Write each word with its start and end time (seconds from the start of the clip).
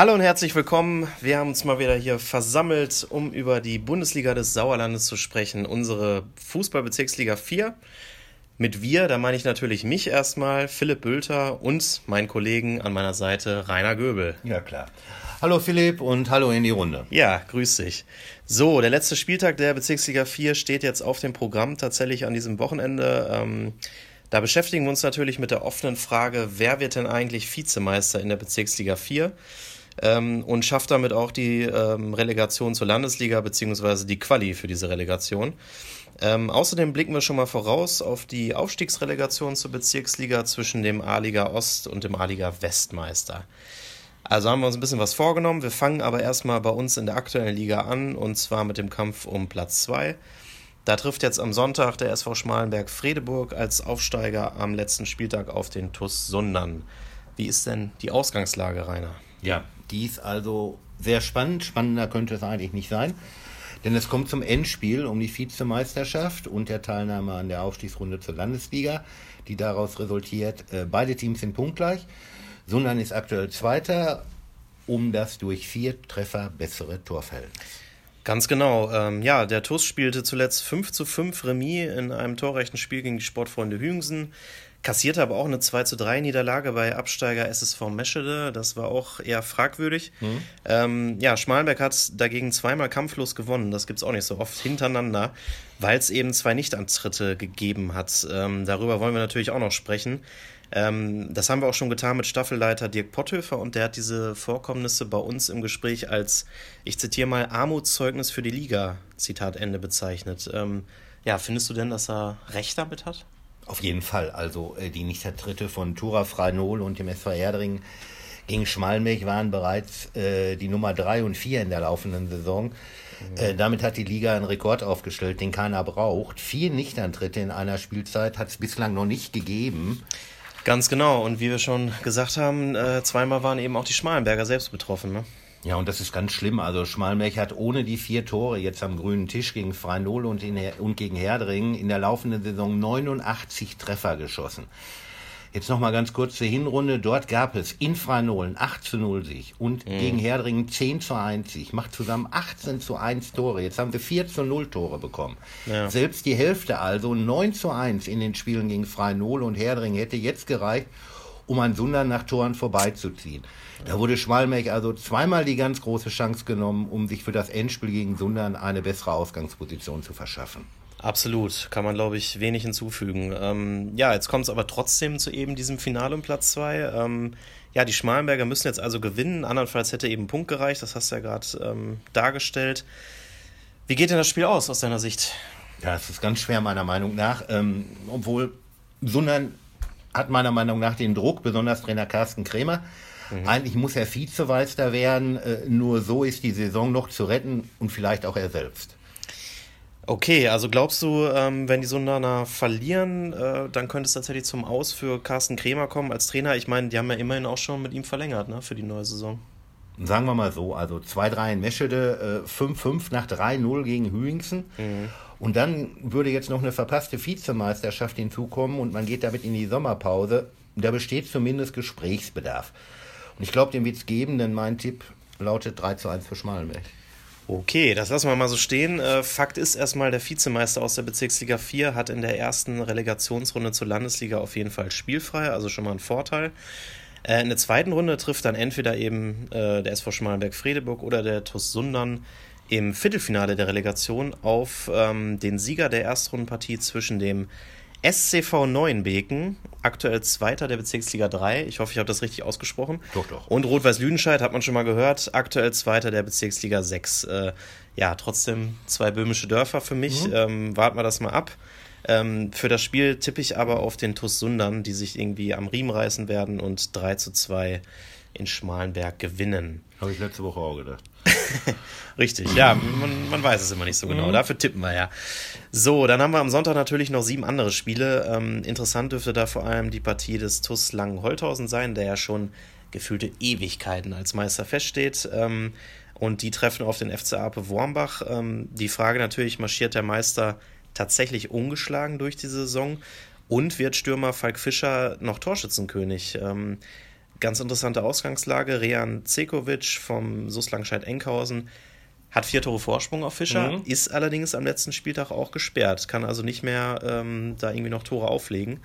Hallo 0.00 0.14
und 0.14 0.22
herzlich 0.22 0.54
willkommen. 0.54 1.08
Wir 1.20 1.36
haben 1.36 1.50
uns 1.50 1.64
mal 1.64 1.78
wieder 1.78 1.94
hier 1.94 2.18
versammelt, 2.18 3.06
um 3.10 3.32
über 3.32 3.60
die 3.60 3.78
Bundesliga 3.78 4.32
des 4.32 4.54
Sauerlandes 4.54 5.04
zu 5.04 5.18
sprechen, 5.18 5.66
unsere 5.66 6.22
Fußballbezirksliga 6.42 7.36
4. 7.36 7.74
Mit 8.56 8.80
wir, 8.80 9.08
da 9.08 9.18
meine 9.18 9.36
ich 9.36 9.44
natürlich 9.44 9.84
mich 9.84 10.06
erstmal, 10.06 10.68
Philipp 10.68 11.02
Bülter 11.02 11.62
und 11.62 12.00
meinen 12.06 12.28
Kollegen 12.28 12.80
an 12.80 12.94
meiner 12.94 13.12
Seite 13.12 13.68
Rainer 13.68 13.94
Göbel. 13.94 14.36
Ja, 14.42 14.62
klar. 14.62 14.86
Hallo 15.42 15.60
Philipp 15.60 16.00
und 16.00 16.30
hallo 16.30 16.50
in 16.50 16.62
die 16.62 16.70
Runde. 16.70 17.04
Ja, 17.10 17.42
grüß 17.48 17.76
dich. 17.76 18.06
So, 18.46 18.80
der 18.80 18.88
letzte 18.88 19.16
Spieltag 19.16 19.58
der 19.58 19.74
Bezirksliga 19.74 20.24
4 20.24 20.54
steht 20.54 20.82
jetzt 20.82 21.02
auf 21.02 21.20
dem 21.20 21.34
Programm 21.34 21.76
tatsächlich 21.76 22.24
an 22.24 22.32
diesem 22.32 22.58
Wochenende. 22.58 23.28
Ähm, 23.30 23.74
da 24.30 24.40
beschäftigen 24.40 24.84
wir 24.84 24.90
uns 24.90 25.02
natürlich 25.02 25.38
mit 25.38 25.50
der 25.50 25.62
offenen 25.62 25.96
Frage, 25.96 26.48
wer 26.56 26.80
wird 26.80 26.94
denn 26.94 27.06
eigentlich 27.06 27.54
Vizemeister 27.54 28.18
in 28.18 28.30
der 28.30 28.36
Bezirksliga 28.36 28.96
4? 28.96 29.32
Ähm, 30.02 30.42
und 30.44 30.64
schafft 30.64 30.90
damit 30.90 31.12
auch 31.12 31.30
die 31.30 31.62
ähm, 31.62 32.14
Relegation 32.14 32.74
zur 32.74 32.86
Landesliga 32.86 33.40
beziehungsweise 33.40 34.06
die 34.06 34.18
Quali 34.18 34.54
für 34.54 34.66
diese 34.66 34.88
Relegation. 34.88 35.54
Ähm, 36.20 36.50
außerdem 36.50 36.92
blicken 36.92 37.14
wir 37.14 37.20
schon 37.20 37.36
mal 37.36 37.46
voraus 37.46 38.02
auf 38.02 38.26
die 38.26 38.54
Aufstiegsrelegation 38.54 39.56
zur 39.56 39.70
Bezirksliga 39.70 40.44
zwischen 40.44 40.82
dem 40.82 41.00
A-Liga 41.00 41.46
Ost 41.46 41.86
und 41.86 42.04
dem 42.04 42.14
A-Liga 42.14 42.52
Westmeister. 42.60 43.44
Also 44.24 44.50
haben 44.50 44.60
wir 44.60 44.66
uns 44.66 44.76
ein 44.76 44.80
bisschen 44.80 44.98
was 44.98 45.14
vorgenommen. 45.14 45.62
Wir 45.62 45.70
fangen 45.70 46.02
aber 46.02 46.22
erstmal 46.22 46.60
bei 46.60 46.70
uns 46.70 46.96
in 46.96 47.06
der 47.06 47.16
aktuellen 47.16 47.56
Liga 47.56 47.82
an 47.82 48.14
und 48.14 48.36
zwar 48.36 48.64
mit 48.64 48.78
dem 48.78 48.90
Kampf 48.90 49.26
um 49.26 49.48
Platz 49.48 49.82
2. 49.82 50.16
Da 50.84 50.96
trifft 50.96 51.22
jetzt 51.22 51.40
am 51.40 51.52
Sonntag 51.52 51.96
der 51.96 52.10
SV 52.10 52.34
Schmalenberg-Fredeburg 52.34 53.54
als 53.54 53.80
Aufsteiger 53.80 54.56
am 54.56 54.74
letzten 54.74 55.06
Spieltag 55.06 55.48
auf 55.48 55.70
den 55.70 55.92
TUS 55.92 56.26
Sundern. 56.26 56.84
Wie 57.36 57.46
ist 57.46 57.66
denn 57.66 57.92
die 58.02 58.10
Ausgangslage, 58.10 58.86
Rainer? 58.86 59.14
Ja, 59.42 59.64
dies 59.90 60.18
also 60.18 60.78
sehr 60.98 61.20
spannend. 61.20 61.64
Spannender 61.64 62.06
könnte 62.06 62.34
es 62.34 62.42
eigentlich 62.42 62.72
nicht 62.72 62.88
sein. 62.88 63.14
Denn 63.84 63.94
es 63.94 64.08
kommt 64.08 64.28
zum 64.28 64.42
Endspiel 64.42 65.06
um 65.06 65.20
die 65.20 65.36
Vizemeisterschaft 65.36 66.46
und 66.46 66.68
der 66.68 66.82
Teilnahme 66.82 67.34
an 67.34 67.48
der 67.48 67.62
Aufstiegsrunde 67.62 68.20
zur 68.20 68.34
Landesliga, 68.34 69.04
die 69.48 69.56
daraus 69.56 69.98
resultiert. 69.98 70.64
Äh, 70.72 70.84
beide 70.84 71.16
Teams 71.16 71.40
sind 71.40 71.54
punktgleich. 71.54 72.06
Sundern 72.66 73.00
ist 73.00 73.12
aktuell 73.12 73.48
Zweiter, 73.48 74.24
um 74.86 75.12
das 75.12 75.38
durch 75.38 75.66
vier 75.66 76.00
Treffer 76.02 76.50
bessere 76.50 77.02
Torverhältnis. 77.02 77.80
Ganz 78.22 78.48
genau. 78.48 78.92
Ähm, 78.92 79.22
ja, 79.22 79.46
der 79.46 79.62
TUS 79.62 79.84
spielte 79.84 80.22
zuletzt 80.22 80.62
5 80.62 80.92
zu 80.92 81.06
5 81.06 81.44
Remis 81.44 81.90
in 81.96 82.12
einem 82.12 82.36
torrechten 82.36 82.76
Spiel 82.76 83.02
gegen 83.02 83.16
die 83.16 83.24
Sportfreunde 83.24 83.78
Hüngsen 83.78 84.34
kassierte 84.82 85.20
aber 85.20 85.36
auch 85.36 85.44
eine 85.44 85.60
2 85.60 85.84
zu 85.84 85.96
3 85.96 86.20
Niederlage 86.20 86.72
bei 86.72 86.96
Absteiger 86.96 87.48
SSV 87.48 87.88
Meschede. 87.88 88.52
Das 88.52 88.76
war 88.76 88.88
auch 88.88 89.20
eher 89.20 89.42
fragwürdig. 89.42 90.12
Mhm. 90.20 90.42
Ähm, 90.64 91.20
ja, 91.20 91.36
Schmalenberg 91.36 91.80
hat 91.80 92.12
dagegen 92.20 92.52
zweimal 92.52 92.88
kampflos 92.88 93.34
gewonnen. 93.34 93.70
Das 93.70 93.86
gibt 93.86 93.98
es 93.98 94.02
auch 94.02 94.12
nicht 94.12 94.24
so 94.24 94.38
oft 94.38 94.58
hintereinander, 94.58 95.32
weil 95.78 95.98
es 95.98 96.10
eben 96.10 96.32
zwei 96.32 96.54
Nichtantritte 96.54 97.36
gegeben 97.36 97.94
hat. 97.94 98.26
Ähm, 98.30 98.64
darüber 98.64 99.00
wollen 99.00 99.14
wir 99.14 99.20
natürlich 99.20 99.50
auch 99.50 99.58
noch 99.58 99.72
sprechen. 99.72 100.20
Ähm, 100.72 101.34
das 101.34 101.50
haben 101.50 101.60
wir 101.62 101.68
auch 101.68 101.74
schon 101.74 101.90
getan 101.90 102.16
mit 102.16 102.26
Staffelleiter 102.26 102.88
Dirk 102.88 103.12
Potthöfer 103.12 103.58
und 103.58 103.74
der 103.74 103.84
hat 103.84 103.96
diese 103.96 104.34
Vorkommnisse 104.34 105.04
bei 105.04 105.18
uns 105.18 105.48
im 105.48 105.62
Gespräch 105.62 106.10
als, 106.10 106.46
ich 106.84 106.98
zitiere 106.98 107.26
mal, 107.26 107.46
Armutszeugnis 107.46 108.30
für 108.30 108.42
die 108.42 108.50
Liga, 108.50 108.96
Zitat 109.16 109.56
Ende 109.56 109.78
bezeichnet. 109.78 110.48
Ähm, 110.54 110.84
ja, 111.24 111.38
findest 111.38 111.68
du 111.68 111.74
denn, 111.74 111.90
dass 111.90 112.08
er 112.08 112.38
recht 112.50 112.78
damit 112.78 113.04
hat? 113.04 113.26
Auf 113.70 113.84
jeden 113.84 114.02
Fall. 114.02 114.30
Also 114.32 114.74
äh, 114.80 114.90
die 114.90 115.04
Nichtertritte 115.04 115.68
von 115.68 115.94
Tura 115.94 116.24
Freinol 116.24 116.82
und 116.82 116.98
dem 116.98 117.06
SV 117.06 117.30
Erdring 117.30 117.82
gegen 118.48 118.66
Schmalmilch 118.66 119.26
waren 119.26 119.52
bereits 119.52 120.12
äh, 120.16 120.56
die 120.56 120.66
Nummer 120.66 120.92
3 120.92 121.22
und 121.22 121.36
4 121.36 121.62
in 121.62 121.70
der 121.70 121.78
laufenden 121.78 122.28
Saison. 122.28 122.64
Mhm. 122.64 123.36
Äh, 123.36 123.54
damit 123.54 123.84
hat 123.84 123.96
die 123.96 124.02
Liga 124.02 124.34
einen 124.34 124.44
Rekord 124.44 124.82
aufgestellt, 124.82 125.40
den 125.40 125.52
keiner 125.52 125.84
braucht. 125.84 126.40
Vier 126.40 126.70
Nichtantritte 126.70 127.38
in 127.38 127.52
einer 127.52 127.78
Spielzeit 127.78 128.38
hat 128.38 128.48
es 128.48 128.56
bislang 128.56 128.92
noch 128.92 129.06
nicht 129.06 129.32
gegeben. 129.32 130.02
Ganz 130.64 130.88
genau. 130.88 131.22
Und 131.24 131.38
wie 131.38 131.48
wir 131.48 131.60
schon 131.60 131.92
gesagt 132.02 132.38
haben, 132.38 132.74
äh, 132.74 133.04
zweimal 133.04 133.44
waren 133.44 133.60
eben 133.60 133.76
auch 133.76 133.84
die 133.84 133.92
Schmalenberger 133.92 134.46
selbst 134.46 134.72
betroffen. 134.72 135.12
Ne? 135.12 135.24
Ja, 135.62 135.76
und 135.76 135.88
das 135.88 136.00
ist 136.00 136.12
ganz 136.12 136.32
schlimm. 136.32 136.58
Also 136.58 136.84
Schmalmech 136.86 137.38
hat 137.38 137.54
ohne 137.54 137.84
die 137.84 137.98
vier 137.98 138.24
Tore 138.24 138.58
jetzt 138.58 138.82
am 138.82 138.96
grünen 138.96 139.28
Tisch 139.28 139.52
gegen 139.52 139.74
Freinol 139.74 140.24
und, 140.24 140.42
und 140.78 140.96
gegen 140.96 141.16
Herdringen 141.16 141.74
in 141.74 141.88
der 141.88 141.98
laufenden 141.98 142.42
Saison 142.42 142.78
89 142.78 143.76
Treffer 143.76 144.16
geschossen. 144.16 144.64
Jetzt 145.52 145.68
nochmal 145.68 145.90
ganz 145.90 146.12
kurz 146.12 146.36
zur 146.36 146.46
Hinrunde. 146.46 147.00
Dort 147.00 147.26
gab 147.26 147.56
es 147.56 147.72
in 147.72 147.96
Freinol 147.96 148.54
8 148.56 148.84
zu 148.84 148.98
0 148.98 149.24
Sieg 149.24 149.54
und 149.58 149.84
mhm. 149.84 149.98
gegen 149.98 150.18
Herdringen 150.18 150.68
10 150.68 151.00
zu 151.00 151.14
1 151.14 151.52
Sieg. 151.52 151.72
Macht 151.72 151.92
zusammen 151.92 152.28
18 152.30 152.80
zu 152.80 152.94
1 152.94 153.32
Tore. 153.32 153.60
Jetzt 153.60 153.78
haben 153.80 153.90
sie 153.90 153.98
4 153.98 154.28
zu 154.28 154.44
0 154.44 154.70
Tore 154.70 154.98
bekommen. 154.98 155.36
Ja. 155.66 155.90
Selbst 155.90 156.24
die 156.24 156.36
Hälfte, 156.36 156.78
also 156.78 157.16
9 157.16 157.52
zu 157.52 157.70
1 157.70 158.06
in 158.06 158.20
den 158.20 158.36
Spielen 158.36 158.68
gegen 158.68 158.86
Freinol 158.86 159.42
und 159.42 159.56
Herdringen 159.56 159.98
hätte 159.98 160.16
jetzt 160.16 160.46
gereicht, 160.46 160.86
um 161.50 161.58
an 161.58 161.74
Sundern 161.74 162.06
nach 162.06 162.22
Toren 162.22 162.54
vorbeizuziehen. 162.54 163.42
Da 163.84 163.98
wurde 163.98 164.16
Schmalmech 164.16 164.70
also 164.70 164.92
zweimal 164.92 165.44
die 165.44 165.56
ganz 165.56 165.80
große 165.80 166.08
Chance 166.08 166.44
genommen, 166.44 166.88
um 166.88 167.08
sich 167.08 167.24
für 167.24 167.32
das 167.32 167.48
Endspiel 167.48 167.90
gegen 167.90 168.16
Sundern 168.16 168.54
eine 168.54 168.82
bessere 168.82 169.12
Ausgangsposition 169.12 170.04
zu 170.04 170.12
verschaffen. 170.12 170.64
Absolut, 170.98 171.66
kann 171.72 171.84
man 171.84 171.96
glaube 171.96 172.16
ich 172.16 172.38
wenig 172.38 172.62
hinzufügen. 172.62 173.34
Ähm, 173.36 173.96
ja, 173.96 174.12
jetzt 174.12 174.28
kommt 174.28 174.44
es 174.44 174.50
aber 174.50 174.68
trotzdem 174.68 175.18
zu 175.18 175.32
eben 175.32 175.56
diesem 175.56 175.80
Finale 175.80 176.14
um 176.14 176.22
Platz 176.22 176.52
2. 176.52 176.92
Ähm, 176.94 177.32
ja, 177.74 177.84
die 177.84 177.94
Schmalenberger 177.94 178.44
müssen 178.44 178.68
jetzt 178.68 178.78
also 178.78 179.00
gewinnen, 179.00 179.44
andernfalls 179.44 179.90
hätte 179.90 180.06
eben 180.06 180.28
Punkt 180.28 180.46
gereicht, 180.46 180.82
das 180.82 180.94
hast 180.94 181.10
du 181.10 181.16
ja 181.16 181.20
gerade 181.20 181.46
ähm, 181.64 182.00
dargestellt. 182.12 182.84
Wie 183.88 183.96
geht 183.96 184.10
denn 184.10 184.18
das 184.18 184.28
Spiel 184.28 184.44
aus 184.44 184.70
aus 184.70 184.78
deiner 184.78 185.00
Sicht? 185.00 185.32
Ja, 185.82 185.96
es 185.96 186.10
ist 186.10 186.20
ganz 186.20 186.38
schwer 186.38 186.60
meiner 186.60 186.84
Meinung 186.84 187.16
nach, 187.16 187.42
ähm, 187.48 187.86
obwohl 188.08 188.52
Sundern 189.02 189.54
hat 190.14 190.30
meiner 190.30 190.50
Meinung 190.50 190.78
nach 190.78 190.94
den 190.94 191.14
Druck, 191.14 191.42
besonders 191.42 191.82
Trainer 191.82 192.06
Carsten 192.06 192.44
Krämer. 192.44 192.82
Mhm. 193.30 193.46
Eigentlich 193.46 193.74
muss 193.74 193.96
er 193.96 194.12
Vizemeister 194.12 194.92
werden, 194.92 195.36
äh, 195.36 195.58
nur 195.68 196.00
so 196.00 196.24
ist 196.24 196.42
die 196.42 196.50
Saison 196.50 196.92
noch 196.92 197.08
zu 197.08 197.24
retten 197.24 197.68
und 197.78 197.90
vielleicht 197.90 198.26
auch 198.26 198.36
er 198.36 198.50
selbst. 198.50 198.96
Okay, 200.06 200.48
also 200.48 200.68
glaubst 200.68 201.02
du, 201.02 201.26
ähm, 201.26 201.68
wenn 201.68 201.82
die 201.82 201.86
Sundaner 201.86 202.44
verlieren, 202.44 203.32
äh, 203.32 203.68
dann 203.70 203.86
könnte 203.86 204.08
es 204.08 204.14
tatsächlich 204.14 204.44
zum 204.44 204.64
Aus 204.64 204.92
für 204.92 205.22
Carsten 205.22 205.54
Krämer 205.54 205.86
kommen 205.86 206.10
als 206.10 206.26
Trainer? 206.26 206.56
Ich 206.56 206.66
meine, 206.66 206.88
die 206.88 206.98
haben 206.98 207.08
ja 207.10 207.16
immerhin 207.16 207.46
auch 207.46 207.58
schon 207.58 207.80
mit 207.82 207.92
ihm 207.92 208.02
verlängert 208.02 208.48
ne, 208.48 208.60
für 208.62 208.74
die 208.74 208.82
neue 208.82 209.04
Saison. 209.04 209.38
Sagen 210.02 210.24
wir 210.26 210.34
mal 210.34 210.50
so, 210.50 210.74
also 210.74 210.96
2-3 210.96 211.52
in 211.52 211.60
Meschede, 211.60 212.44
5-5 212.46 212.86
äh, 212.86 213.14
nach 213.14 213.26
3-0 213.26 213.82
gegen 213.84 214.10
Hüingsen. 214.10 214.64
Mhm. 214.78 215.10
Und 215.40 215.56
dann 215.56 215.96
würde 216.02 216.30
jetzt 216.30 216.50
noch 216.50 216.60
eine 216.60 216.70
verpasste 216.70 217.24
Vizemeisterschaft 217.24 218.16
hinzukommen 218.16 218.78
und 218.78 218.92
man 218.92 219.06
geht 219.06 219.24
damit 219.24 219.42
in 219.42 219.54
die 219.54 219.66
Sommerpause. 219.66 220.50
Da 220.76 220.90
besteht 220.90 221.26
zumindest 221.28 221.72
Gesprächsbedarf. 221.72 222.72
Und 223.36 223.44
ich 223.44 223.50
glaube, 223.50 223.72
den 223.72 223.84
wird 223.84 223.96
es 223.96 224.06
geben, 224.06 224.36
denn 224.38 224.52
mein 224.52 224.76
Tipp 224.76 225.02
lautet 225.38 225.80
3 225.80 225.94
zu 225.94 226.10
1 226.10 226.26
für 226.26 226.36
Schmalenberg. 226.36 226.82
Okay, 227.48 227.94
das 227.94 228.10
lassen 228.10 228.28
wir 228.28 228.36
mal 228.36 228.48
so 228.48 228.58
stehen. 228.58 229.00
Äh, 229.00 229.22
Fakt 229.22 229.58
ist 229.58 229.74
erstmal, 229.74 230.10
der 230.10 230.20
Vizemeister 230.20 230.82
aus 230.82 230.94
der 230.94 231.02
Bezirksliga 231.02 231.58
4 231.58 231.94
hat 231.94 232.10
in 232.10 232.20
der 232.20 232.38
ersten 232.38 232.80
Relegationsrunde 232.80 233.72
zur 233.72 233.88
Landesliga 233.88 234.38
auf 234.38 234.56
jeden 234.56 234.70
Fall 234.70 234.92
spielfrei, 234.92 235.50
also 235.50 235.68
schon 235.68 235.84
mal 235.84 235.92
ein 235.92 235.98
Vorteil. 235.98 236.52
Äh, 237.22 237.40
in 237.40 237.48
der 237.48 237.56
zweiten 237.56 237.92
Runde 237.92 238.18
trifft 238.18 238.44
dann 238.44 238.54
entweder 238.54 238.96
eben 238.96 239.48
äh, 239.50 239.82
der 239.82 239.92
SV 239.92 240.12
Schmalenberg-Fredeburg 240.12 241.02
oder 241.02 241.22
der 241.22 241.44
TuS 241.44 241.72
Sundern 241.72 242.24
im 242.70 242.94
Viertelfinale 242.94 243.56
der 243.56 243.66
Relegation 243.66 244.34
auf 244.42 244.90
ähm, 244.92 245.38
den 245.40 245.58
Sieger 245.58 245.88
der 245.88 246.02
Erstrundenpartie 246.02 246.78
zwischen 246.78 247.18
dem 247.18 247.48
SCV 248.08 248.66
Neuenbeken, 248.66 249.56
aktuell 249.82 250.22
Zweiter 250.22 250.68
der 250.68 250.78
Bezirksliga 250.78 251.28
3. 251.28 251.66
Ich 251.66 251.80
hoffe, 251.80 251.92
ich 251.92 251.98
habe 251.98 252.06
das 252.06 252.22
richtig 252.22 252.44
ausgesprochen. 252.44 253.00
Doch, 253.12 253.26
doch. 253.26 253.48
Und 253.48 253.66
Rot-Weiß 253.66 253.98
Lüdenscheid 253.98 254.40
hat 254.40 254.52
man 254.52 254.62
schon 254.62 254.72
mal 254.72 254.84
gehört, 254.84 255.34
aktuell 255.34 255.72
Zweiter 255.72 256.10
der 256.10 256.22
Bezirksliga 256.22 256.82
6. 256.82 257.24
Äh, 257.24 257.52
ja, 257.96 258.14
trotzdem 258.14 258.76
zwei 258.86 259.10
böhmische 259.10 259.48
Dörfer 259.48 259.80
für 259.80 259.96
mich. 259.96 260.28
Mhm. 260.28 260.32
Ähm, 260.34 260.76
warten 260.76 260.96
wir 260.96 261.02
das 261.02 261.20
mal 261.20 261.30
ab. 261.30 261.50
Ähm, 262.08 262.52
für 262.52 262.68
das 262.68 262.82
Spiel 262.82 263.16
tippe 263.16 263.40
ich 263.40 263.58
aber 263.58 263.80
auf 263.80 263.96
den 263.96 264.14
TuS 264.14 264.38
Sundern, 264.38 264.82
die 264.82 264.92
sich 264.92 265.18
irgendwie 265.18 265.54
am 265.54 265.66
Riemen 265.66 265.90
reißen 265.90 266.28
werden 266.28 266.60
und 266.60 266.96
3 266.96 267.16
zu 267.16 267.32
2 267.32 267.82
in 268.32 268.46
Schmalenberg 268.46 269.18
gewinnen. 269.18 269.82
Habe 270.00 270.12
ich 270.12 270.18
letzte 270.18 270.42
Woche 270.44 270.60
auch 270.60 270.76
gedacht. 270.76 271.04
Richtig, 272.18 272.54
ja, 272.54 272.74
man, 272.74 273.30
man, 273.30 273.42
weiß 273.42 273.62
es 273.62 273.70
immer 273.70 273.84
nicht 273.84 273.96
so 273.96 274.06
genau. 274.06 274.28
Mhm. 274.28 274.32
Dafür 274.32 274.58
tippen 274.58 274.80
wir 274.80 274.92
ja. 274.92 275.10
So, 275.72 276.06
dann 276.06 276.20
haben 276.20 276.32
wir 276.32 276.40
am 276.40 276.50
Sonntag 276.50 276.74
natürlich 276.74 277.10
noch 277.10 277.22
sieben 277.22 277.44
andere 277.44 277.72
Spiele. 277.72 278.26
Ähm, 278.30 278.62
interessant 278.64 279.12
dürfte 279.12 279.32
da 279.32 279.46
vor 279.46 279.64
allem 279.64 279.90
die 279.90 280.00
Partie 280.00 280.38
des 280.38 280.60
TuS 280.60 280.92
Langen-Holthausen 280.92 281.68
sein, 281.68 281.94
der 281.94 282.04
ja 282.04 282.16
schon 282.16 282.52
gefühlte 282.90 283.30
Ewigkeiten 283.40 284.12
als 284.12 284.34
Meister 284.34 284.64
feststeht. 284.64 285.28
Ähm, 285.32 285.72
und 286.14 286.42
die 286.42 286.50
treffen 286.50 286.84
auf 286.84 286.98
den 286.98 287.16
FC 287.16 287.34
Ape 287.34 287.68
Wormbach. 287.68 288.22
Ähm, 288.28 288.68
die 288.72 288.88
Frage 288.88 289.18
natürlich, 289.18 289.58
marschiert 289.58 289.94
der 289.94 290.02
Meister 290.02 290.60
tatsächlich 290.92 291.50
ungeschlagen 291.50 292.18
durch 292.18 292.36
die 292.36 292.48
Saison? 292.48 292.98
Und 293.48 293.78
wird 293.78 293.96
Stürmer 293.96 294.32
Falk 294.32 294.58
Fischer 294.58 295.16
noch 295.20 295.38
Torschützenkönig? 295.38 296.38
Ganz 297.40 297.58
interessante 297.60 298.02
Ausgangslage. 298.02 298.80
Rehan 298.80 299.24
Cekovic 299.24 299.98
vom 299.98 300.50
SUS 300.50 300.70
Langscheid-Enkhausen 300.70 301.68
hat 302.30 302.46
vier 302.46 302.62
Tore 302.62 302.78
Vorsprung 302.78 303.24
auf 303.24 303.34
Fischer, 303.34 303.72
mhm. 303.72 303.82
ist 303.84 304.08
allerdings 304.08 304.54
am 304.54 304.64
letzten 304.64 304.92
Spieltag 304.92 305.30
auch 305.30 305.50
gesperrt, 305.50 306.06
kann 306.06 306.24
also 306.24 306.42
nicht 306.42 306.62
mehr 306.62 307.00
ähm, 307.02 307.56
da 307.58 307.72
irgendwie 307.72 307.90
noch 307.90 308.04
Tore 308.04 308.28
auflegen, 308.28 308.80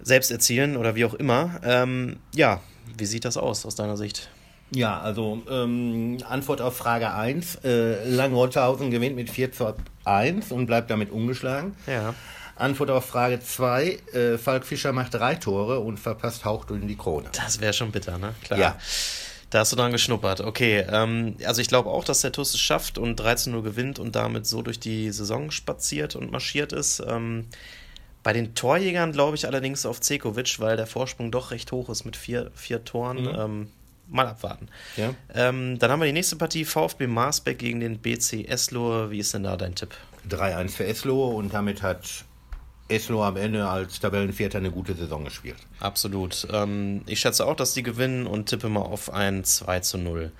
selbst 0.00 0.30
erzielen 0.30 0.76
oder 0.76 0.94
wie 0.94 1.04
auch 1.04 1.14
immer. 1.14 1.60
Ähm, 1.62 2.16
ja, 2.34 2.62
wie 2.96 3.04
sieht 3.04 3.24
das 3.24 3.36
aus 3.36 3.66
aus 3.66 3.74
deiner 3.74 3.96
Sicht? 3.96 4.30
Ja, 4.70 5.00
also 5.00 5.42
ähm, 5.50 6.18
Antwort 6.28 6.60
auf 6.60 6.76
Frage 6.76 7.12
1. 7.12 7.56
Äh, 7.64 8.08
Langrotthausen 8.08 8.90
gewinnt 8.90 9.16
mit 9.16 9.30
4 9.30 9.52
zu 9.52 9.74
1 10.04 10.52
und 10.52 10.66
bleibt 10.66 10.90
damit 10.90 11.10
ungeschlagen. 11.10 11.74
Ja. 11.86 12.14
Antwort 12.58 12.90
auf 12.90 13.06
Frage 13.06 13.40
2. 13.40 13.98
Äh, 14.12 14.38
Falk 14.38 14.66
Fischer 14.66 14.92
macht 14.92 15.14
drei 15.14 15.34
Tore 15.34 15.80
und 15.80 15.98
verpasst 15.98 16.44
Hauchdünn 16.44 16.86
die 16.88 16.96
Krone. 16.96 17.28
Das 17.32 17.60
wäre 17.60 17.72
schon 17.72 17.90
bitter, 17.90 18.18
ne? 18.18 18.34
Klar. 18.42 18.58
Ja. 18.58 18.78
Da 19.50 19.60
hast 19.60 19.72
du 19.72 19.76
dran 19.76 19.92
geschnuppert. 19.92 20.42
Okay, 20.42 20.84
ähm, 20.90 21.36
also 21.44 21.62
ich 21.62 21.68
glaube 21.68 21.88
auch, 21.88 22.04
dass 22.04 22.20
der 22.20 22.32
TUS 22.32 22.52
es 22.52 22.60
schafft 22.60 22.98
und 22.98 23.16
13 23.16 23.52
0 23.52 23.62
gewinnt 23.62 23.98
und 23.98 24.14
damit 24.14 24.46
so 24.46 24.60
durch 24.60 24.78
die 24.78 25.10
Saison 25.10 25.50
spaziert 25.50 26.16
und 26.16 26.30
marschiert 26.30 26.74
ist. 26.74 27.02
Ähm, 27.06 27.46
bei 28.22 28.34
den 28.34 28.54
Torjägern 28.54 29.12
glaube 29.12 29.36
ich 29.36 29.46
allerdings 29.46 29.86
auf 29.86 30.00
Zekovic, 30.00 30.60
weil 30.60 30.76
der 30.76 30.86
Vorsprung 30.86 31.30
doch 31.30 31.50
recht 31.50 31.72
hoch 31.72 31.88
ist 31.88 32.04
mit 32.04 32.16
vier, 32.16 32.50
vier 32.54 32.84
Toren. 32.84 33.22
Mhm. 33.22 33.34
Ähm, 33.38 33.68
mal 34.08 34.26
abwarten. 34.26 34.68
Ja. 34.96 35.14
Ähm, 35.34 35.78
dann 35.78 35.90
haben 35.90 36.00
wir 36.00 36.06
die 36.06 36.12
nächste 36.12 36.36
Partie, 36.36 36.64
VfB 36.64 37.06
Marsbeck 37.06 37.58
gegen 37.58 37.80
den 37.80 37.98
BC 37.98 38.46
Eslohe. 38.48 39.10
Wie 39.10 39.18
ist 39.18 39.34
denn 39.34 39.44
da 39.44 39.56
dein 39.56 39.74
Tipp? 39.74 39.94
3-1 40.28 40.70
für 40.70 40.86
Eslohe 40.86 41.34
und 41.34 41.54
damit 41.54 41.82
hat 41.82 42.24
Eslo 42.88 43.22
am 43.22 43.36
Ende 43.36 43.68
als 43.68 44.00
Tabellenvierter 44.00 44.58
eine 44.58 44.70
gute 44.70 44.94
Saison 44.94 45.24
gespielt. 45.24 45.56
Absolut. 45.80 46.48
Ähm, 46.52 47.02
ich 47.06 47.20
schätze 47.20 47.46
auch, 47.46 47.56
dass 47.56 47.74
die 47.74 47.82
gewinnen 47.82 48.26
und 48.26 48.46
tippe 48.46 48.68
mal 48.68 48.82
auf 48.82 49.12
ein 49.12 49.44
2 49.44 49.80
zu 49.80 49.98
0. 49.98 50.32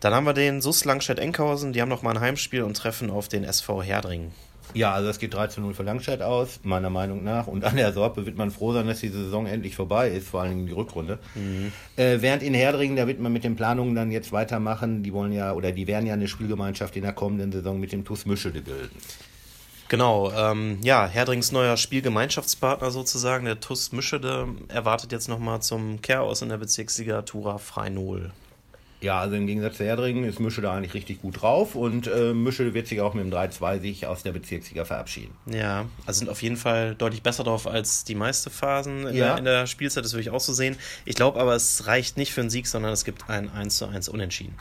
Dann 0.00 0.14
haben 0.14 0.24
wir 0.24 0.34
den 0.34 0.60
SUS 0.60 0.84
Langstedt-Enkhausen, 0.84 1.72
die 1.72 1.80
haben 1.80 1.88
noch 1.88 2.02
mal 2.02 2.10
ein 2.10 2.20
Heimspiel 2.20 2.62
und 2.62 2.76
treffen 2.76 3.10
auf 3.10 3.28
den 3.28 3.44
SV 3.44 3.82
Herdringen. 3.82 4.32
Ja, 4.72 4.92
also 4.92 5.08
es 5.08 5.18
geht 5.18 5.34
3 5.34 5.48
zu 5.48 5.60
0 5.60 5.74
für 5.74 5.82
Langstedt 5.82 6.22
aus, 6.22 6.60
meiner 6.62 6.90
Meinung 6.90 7.22
nach. 7.22 7.46
Und 7.46 7.64
an 7.64 7.76
der 7.76 7.92
Sorpe 7.92 8.26
wird 8.26 8.36
man 8.36 8.50
froh 8.50 8.72
sein, 8.72 8.86
dass 8.86 9.00
die 9.00 9.08
Saison 9.08 9.46
endlich 9.46 9.76
vorbei 9.76 10.08
ist, 10.08 10.28
vor 10.28 10.40
allen 10.40 10.50
Dingen 10.50 10.66
die 10.66 10.72
Rückrunde. 10.72 11.18
Mhm. 11.34 11.72
Äh, 11.96 12.22
während 12.22 12.42
in 12.42 12.54
Herdringen, 12.54 12.96
da 12.96 13.06
wird 13.06 13.20
man 13.20 13.32
mit 13.32 13.44
den 13.44 13.56
Planungen 13.56 13.94
dann 13.94 14.10
jetzt 14.10 14.32
weitermachen. 14.32 15.02
Die 15.02 15.12
wollen 15.12 15.32
ja, 15.32 15.52
oder 15.52 15.70
die 15.70 15.86
werden 15.86 16.06
ja 16.06 16.14
eine 16.14 16.28
Spielgemeinschaft 16.28 16.96
in 16.96 17.02
der 17.02 17.12
kommenden 17.12 17.52
Saison 17.52 17.78
mit 17.78 17.92
dem 17.92 18.04
TuS 18.04 18.26
Mischede 18.26 18.62
bilden. 18.62 18.96
Genau, 19.88 20.32
ähm, 20.32 20.78
ja, 20.82 21.06
Herdrings 21.06 21.52
neuer 21.52 21.76
Spielgemeinschaftspartner 21.76 22.90
sozusagen, 22.90 23.44
der 23.44 23.60
TUS 23.60 23.92
Mischede, 23.92 24.48
erwartet 24.68 25.12
jetzt 25.12 25.28
nochmal 25.28 25.60
zum 25.60 26.00
Chaos 26.00 26.42
in 26.42 26.48
der 26.48 26.56
Bezirksliga 26.56 27.22
Tura 27.22 27.58
Freinol. 27.58 28.32
Ja, 29.04 29.20
also 29.20 29.36
im 29.36 29.46
Gegensatz 29.46 29.76
zu 29.76 29.84
Herdringen 29.84 30.24
ist 30.24 30.40
Mischede 30.40 30.70
eigentlich 30.70 30.94
richtig 30.94 31.20
gut 31.20 31.42
drauf 31.42 31.74
und 31.74 32.06
äh, 32.06 32.32
Mischede 32.32 32.72
wird 32.72 32.86
sich 32.86 33.02
auch 33.02 33.12
mit 33.12 33.22
dem 33.22 33.30
3-2 33.30 33.80
sich 33.80 34.06
aus 34.06 34.22
der 34.22 34.32
Bezirksliga 34.32 34.86
verabschieden. 34.86 35.34
Ja, 35.44 35.84
also 36.06 36.20
sind 36.20 36.30
auf 36.30 36.40
jeden 36.40 36.56
Fall 36.56 36.94
deutlich 36.94 37.22
besser 37.22 37.44
drauf 37.44 37.66
als 37.66 38.04
die 38.04 38.14
meiste 38.14 38.48
Phasen 38.48 39.06
in, 39.06 39.14
ja. 39.14 39.26
der, 39.26 39.38
in 39.38 39.44
der 39.44 39.66
Spielzeit, 39.66 40.06
das 40.06 40.14
würde 40.14 40.22
ich 40.22 40.30
auch 40.30 40.40
so 40.40 40.54
sehen. 40.54 40.76
Ich 41.04 41.16
glaube 41.16 41.38
aber, 41.38 41.54
es 41.54 41.86
reicht 41.86 42.16
nicht 42.16 42.32
für 42.32 42.40
einen 42.40 42.48
Sieg, 42.48 42.66
sondern 42.66 42.92
es 42.92 43.04
gibt 43.04 43.28
ein 43.28 43.50
1 43.50 43.76
zu 43.76 43.86
1 43.86 44.08
Unentschieden. 44.08 44.54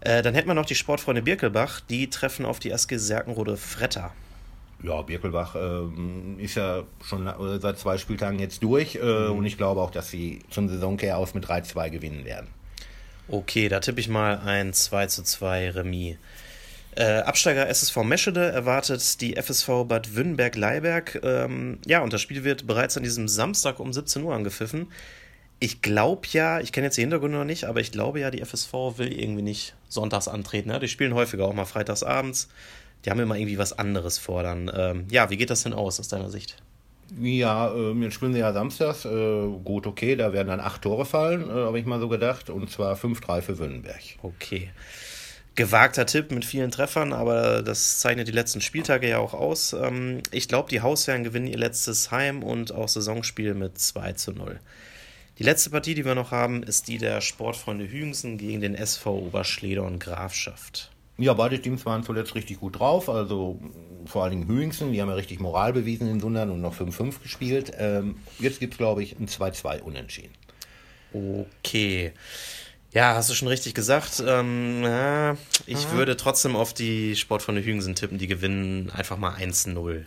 Äh, 0.00 0.22
dann 0.22 0.34
hätten 0.34 0.48
wir 0.48 0.54
noch 0.54 0.66
die 0.66 0.74
Sportfreunde 0.74 1.22
Birkelbach, 1.22 1.78
die 1.78 2.10
treffen 2.10 2.46
auf 2.46 2.58
die 2.58 2.70
SG 2.70 2.96
Serkenrode 2.96 3.56
Fretter. 3.56 4.12
Ja, 4.82 5.02
Birkelbach 5.02 5.56
ähm, 5.56 6.38
ist 6.38 6.54
ja 6.54 6.84
schon 7.04 7.26
äh, 7.26 7.60
seit 7.60 7.78
zwei 7.78 7.98
Spieltagen 7.98 8.38
jetzt 8.38 8.62
durch 8.62 8.96
äh, 8.96 8.98
mhm. 8.98 9.38
und 9.38 9.46
ich 9.46 9.56
glaube 9.56 9.80
auch, 9.80 9.90
dass 9.90 10.08
sie 10.08 10.40
zum 10.48 10.68
Saisonkehr 10.68 11.18
aus 11.18 11.34
mit 11.34 11.46
3-2 11.46 11.90
gewinnen 11.90 12.24
werden. 12.24 12.48
Okay, 13.28 13.68
da 13.68 13.80
tippe 13.80 14.00
ich 14.00 14.08
mal 14.08 14.38
ein 14.38 14.72
2 14.72 15.06
zu 15.06 15.22
2 15.22 15.70
Remis. 15.70 16.16
Äh, 16.96 17.20
Absteiger 17.20 17.68
SSV 17.68 17.98
Meschede 17.98 18.50
erwartet 18.50 19.20
die 19.20 19.36
FSV 19.36 19.84
Bad 19.86 20.16
Wünnberg-Leiberg. 20.16 21.20
Ähm, 21.22 21.78
ja, 21.86 22.00
und 22.00 22.12
das 22.12 22.20
Spiel 22.20 22.42
wird 22.42 22.66
bereits 22.66 22.96
an 22.96 23.04
diesem 23.04 23.28
Samstag 23.28 23.78
um 23.78 23.92
17 23.92 24.24
Uhr 24.24 24.34
angepfiffen. 24.34 24.88
Ich 25.60 25.82
glaube 25.82 26.26
ja, 26.32 26.58
ich 26.58 26.72
kenne 26.72 26.86
jetzt 26.86 26.96
die 26.96 27.02
Hintergründe 27.02 27.38
noch 27.38 27.44
nicht, 27.44 27.64
aber 27.64 27.80
ich 27.80 27.92
glaube 27.92 28.18
ja, 28.18 28.30
die 28.30 28.44
FSV 28.44 28.72
will 28.96 29.12
irgendwie 29.12 29.42
nicht 29.42 29.74
sonntags 29.88 30.26
antreten. 30.26 30.70
Ne? 30.70 30.80
Die 30.80 30.88
spielen 30.88 31.14
häufiger 31.14 31.44
auch 31.44 31.52
mal 31.52 31.66
freitags 31.66 32.02
abends 32.02 32.48
die 33.04 33.10
haben 33.10 33.20
immer 33.20 33.36
irgendwie 33.36 33.58
was 33.58 33.78
anderes 33.78 34.18
fordern. 34.18 34.70
Ähm, 34.74 35.06
ja, 35.10 35.30
wie 35.30 35.36
geht 35.36 35.50
das 35.50 35.62
denn 35.62 35.72
aus 35.72 36.00
aus 36.00 36.08
deiner 36.08 36.30
Sicht? 36.30 36.56
Ja, 37.18 37.72
äh, 37.74 37.92
jetzt 38.02 38.14
spielen 38.14 38.32
sie 38.32 38.38
ja 38.38 38.52
samstags. 38.52 39.04
Äh, 39.04 39.48
gut, 39.64 39.86
okay, 39.86 40.16
da 40.16 40.32
werden 40.32 40.48
dann 40.48 40.60
acht 40.60 40.82
Tore 40.82 41.04
fallen, 41.04 41.48
äh, 41.48 41.52
habe 41.52 41.78
ich 41.78 41.86
mal 41.86 42.00
so 42.00 42.08
gedacht. 42.08 42.50
Und 42.50 42.70
zwar 42.70 42.96
5-3 42.96 43.40
für 43.40 43.58
Wünnenberg. 43.58 44.00
Okay. 44.22 44.70
Gewagter 45.56 46.06
Tipp 46.06 46.30
mit 46.30 46.44
vielen 46.44 46.70
Treffern, 46.70 47.12
aber 47.12 47.62
das 47.62 47.98
zeichnet 47.98 48.28
die 48.28 48.32
letzten 48.32 48.60
Spieltage 48.60 49.08
ja 49.08 49.18
auch 49.18 49.34
aus. 49.34 49.72
Ähm, 49.72 50.22
ich 50.30 50.46
glaube, 50.46 50.70
die 50.70 50.80
Hausherren 50.80 51.24
gewinnen 51.24 51.48
ihr 51.48 51.58
letztes 51.58 52.10
Heim- 52.10 52.42
und 52.42 52.72
auch 52.72 52.88
Saisonspiel 52.88 53.54
mit 53.54 53.78
2 53.78 54.12
zu 54.12 54.32
0. 54.32 54.60
Die 55.38 55.42
letzte 55.42 55.70
Partie, 55.70 55.94
die 55.94 56.04
wir 56.04 56.14
noch 56.14 56.30
haben, 56.30 56.62
ist 56.62 56.86
die 56.86 56.98
der 56.98 57.20
Sportfreunde 57.20 57.90
Hügensen 57.90 58.38
gegen 58.38 58.60
den 58.60 58.74
SV 58.74 59.16
Oberschleder 59.16 59.82
und 59.82 59.98
Grafschaft. 59.98 60.90
Ja, 61.20 61.34
beide 61.34 61.60
Teams 61.60 61.84
waren 61.84 62.02
zuletzt 62.02 62.34
richtig 62.34 62.60
gut 62.60 62.78
drauf. 62.78 63.08
Also 63.08 63.60
vor 64.06 64.24
allen 64.24 64.32
Dingen 64.32 64.48
Hüingsen, 64.48 64.92
die 64.92 65.00
haben 65.00 65.08
ja 65.08 65.14
richtig 65.14 65.38
Moral 65.38 65.72
bewiesen 65.72 66.08
in 66.08 66.18
Sundern 66.18 66.50
und 66.50 66.60
noch 66.60 66.74
5-5 66.74 67.22
gespielt. 67.22 67.72
Ähm, 67.78 68.16
jetzt 68.38 68.58
gibt 68.58 68.74
es, 68.74 68.78
glaube 68.78 69.02
ich, 69.02 69.18
ein 69.18 69.28
2-2 69.28 69.82
Unentschieden. 69.82 70.32
Okay. 71.12 72.12
Ja, 72.92 73.14
hast 73.14 73.28
du 73.30 73.34
schon 73.34 73.48
richtig 73.48 73.74
gesagt. 73.74 74.22
Ähm, 74.26 74.82
ja, 74.82 75.36
ich 75.66 75.86
Aha. 75.86 75.92
würde 75.92 76.16
trotzdem 76.16 76.56
auf 76.56 76.72
die 76.72 77.14
Sportfreunde 77.14 77.62
Hügensen 77.62 77.94
tippen. 77.94 78.18
Die 78.18 78.26
gewinnen 78.26 78.90
einfach 78.90 79.16
mal 79.16 79.34
1-0. 79.34 80.06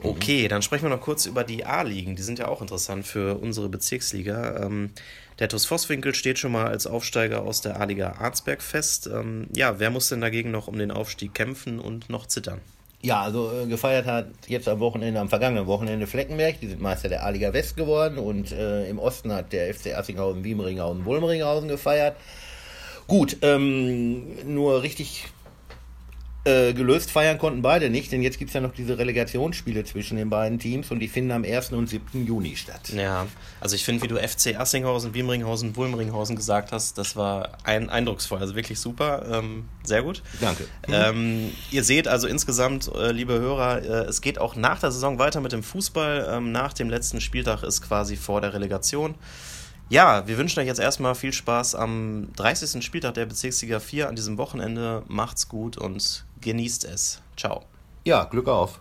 Okay, 0.00 0.46
dann 0.46 0.62
sprechen 0.62 0.84
wir 0.84 0.90
noch 0.90 1.00
kurz 1.00 1.26
über 1.26 1.44
die 1.44 1.64
A-Ligen. 1.64 2.14
Die 2.14 2.22
sind 2.22 2.38
ja 2.38 2.48
auch 2.48 2.60
interessant 2.60 3.06
für 3.06 3.36
unsere 3.38 3.68
Bezirksliga. 3.68 4.64
Ähm, 4.64 4.90
der 5.38 5.48
TuS 5.48 5.66
Vosswinkel 5.66 6.14
steht 6.14 6.38
schon 6.38 6.52
mal 6.52 6.66
als 6.66 6.86
Aufsteiger 6.86 7.42
aus 7.42 7.60
der 7.60 7.80
A-Liga 7.80 8.16
Arzberg 8.18 8.62
fest. 8.62 9.06
Ähm, 9.06 9.46
ja, 9.54 9.78
wer 9.78 9.90
muss 9.90 10.08
denn 10.08 10.20
dagegen 10.20 10.50
noch 10.50 10.68
um 10.68 10.78
den 10.78 10.90
Aufstieg 10.90 11.34
kämpfen 11.34 11.78
und 11.78 12.10
noch 12.10 12.26
zittern? 12.26 12.60
Ja, 13.00 13.22
also 13.22 13.52
äh, 13.52 13.66
gefeiert 13.66 14.06
hat 14.06 14.26
jetzt 14.48 14.68
am 14.68 14.80
Wochenende, 14.80 15.20
am 15.20 15.28
vergangenen 15.28 15.66
Wochenende 15.66 16.08
Fleckenberg, 16.08 16.58
die 16.60 16.66
sind 16.66 16.80
Meister 16.80 17.08
der 17.08 17.24
A-Liga 17.24 17.52
West 17.52 17.76
geworden 17.76 18.18
und 18.18 18.50
äh, 18.50 18.88
im 18.88 18.98
Osten 18.98 19.32
hat 19.32 19.52
der 19.52 19.72
FC 19.72 19.94
Assinghausen, 19.96 20.42
Wiemeringhausen, 20.42 21.04
Wulmeringhausen 21.04 21.68
gefeiert. 21.68 22.16
Gut, 23.06 23.36
ähm, 23.42 24.26
nur 24.52 24.82
richtig 24.82 25.26
äh, 26.44 26.72
gelöst 26.72 27.10
feiern 27.10 27.38
konnten 27.38 27.62
beide 27.62 27.90
nicht, 27.90 28.12
denn 28.12 28.22
jetzt 28.22 28.38
gibt 28.38 28.50
es 28.50 28.54
ja 28.54 28.60
noch 28.60 28.72
diese 28.72 28.96
Relegationsspiele 28.96 29.84
zwischen 29.84 30.16
den 30.16 30.30
beiden 30.30 30.58
Teams 30.58 30.90
und 30.90 31.00
die 31.00 31.08
finden 31.08 31.32
am 31.32 31.44
1. 31.44 31.72
und 31.72 31.88
7. 31.88 32.26
Juni 32.26 32.56
statt. 32.56 32.90
Ja, 32.90 33.26
also 33.60 33.76
ich 33.76 33.84
finde, 33.84 34.02
wie 34.02 34.08
du 34.08 34.16
FC 34.16 34.58
Assinghausen, 34.58 35.14
Wiemringhausen, 35.14 35.76
Wulmringhausen 35.76 36.36
gesagt 36.36 36.72
hast, 36.72 36.96
das 36.96 37.16
war 37.16 37.58
ein 37.64 37.90
eindrucksvoll, 37.90 38.38
also 38.38 38.54
wirklich 38.54 38.78
super, 38.78 39.26
ähm, 39.30 39.64
sehr 39.82 40.02
gut. 40.02 40.22
Danke. 40.40 40.64
Ähm, 40.86 41.52
ihr 41.70 41.84
seht 41.84 42.08
also 42.08 42.28
insgesamt, 42.28 42.90
äh, 42.94 43.10
liebe 43.10 43.38
Hörer, 43.38 43.82
äh, 43.82 43.88
es 44.08 44.20
geht 44.20 44.38
auch 44.38 44.56
nach 44.56 44.80
der 44.80 44.90
Saison 44.90 45.18
weiter 45.18 45.40
mit 45.40 45.52
dem 45.52 45.62
Fußball. 45.62 46.28
Ähm, 46.30 46.52
nach 46.52 46.72
dem 46.72 46.88
letzten 46.88 47.20
Spieltag 47.20 47.62
ist 47.62 47.82
quasi 47.82 48.16
vor 48.16 48.40
der 48.40 48.54
Relegation. 48.54 49.14
Ja, 49.90 50.26
wir 50.26 50.36
wünschen 50.36 50.60
euch 50.60 50.66
jetzt 50.66 50.80
erstmal 50.80 51.14
viel 51.14 51.32
Spaß 51.32 51.74
am 51.74 52.28
30. 52.36 52.84
Spieltag 52.84 53.14
der 53.14 53.24
Bezirksliga 53.24 53.80
4 53.80 54.08
an 54.08 54.16
diesem 54.16 54.36
Wochenende. 54.36 55.02
Macht's 55.08 55.48
gut 55.48 55.78
und 55.78 56.26
genießt 56.42 56.84
es. 56.84 57.22
Ciao. 57.38 57.64
Ja, 58.04 58.24
Glück 58.24 58.48
auf. 58.48 58.80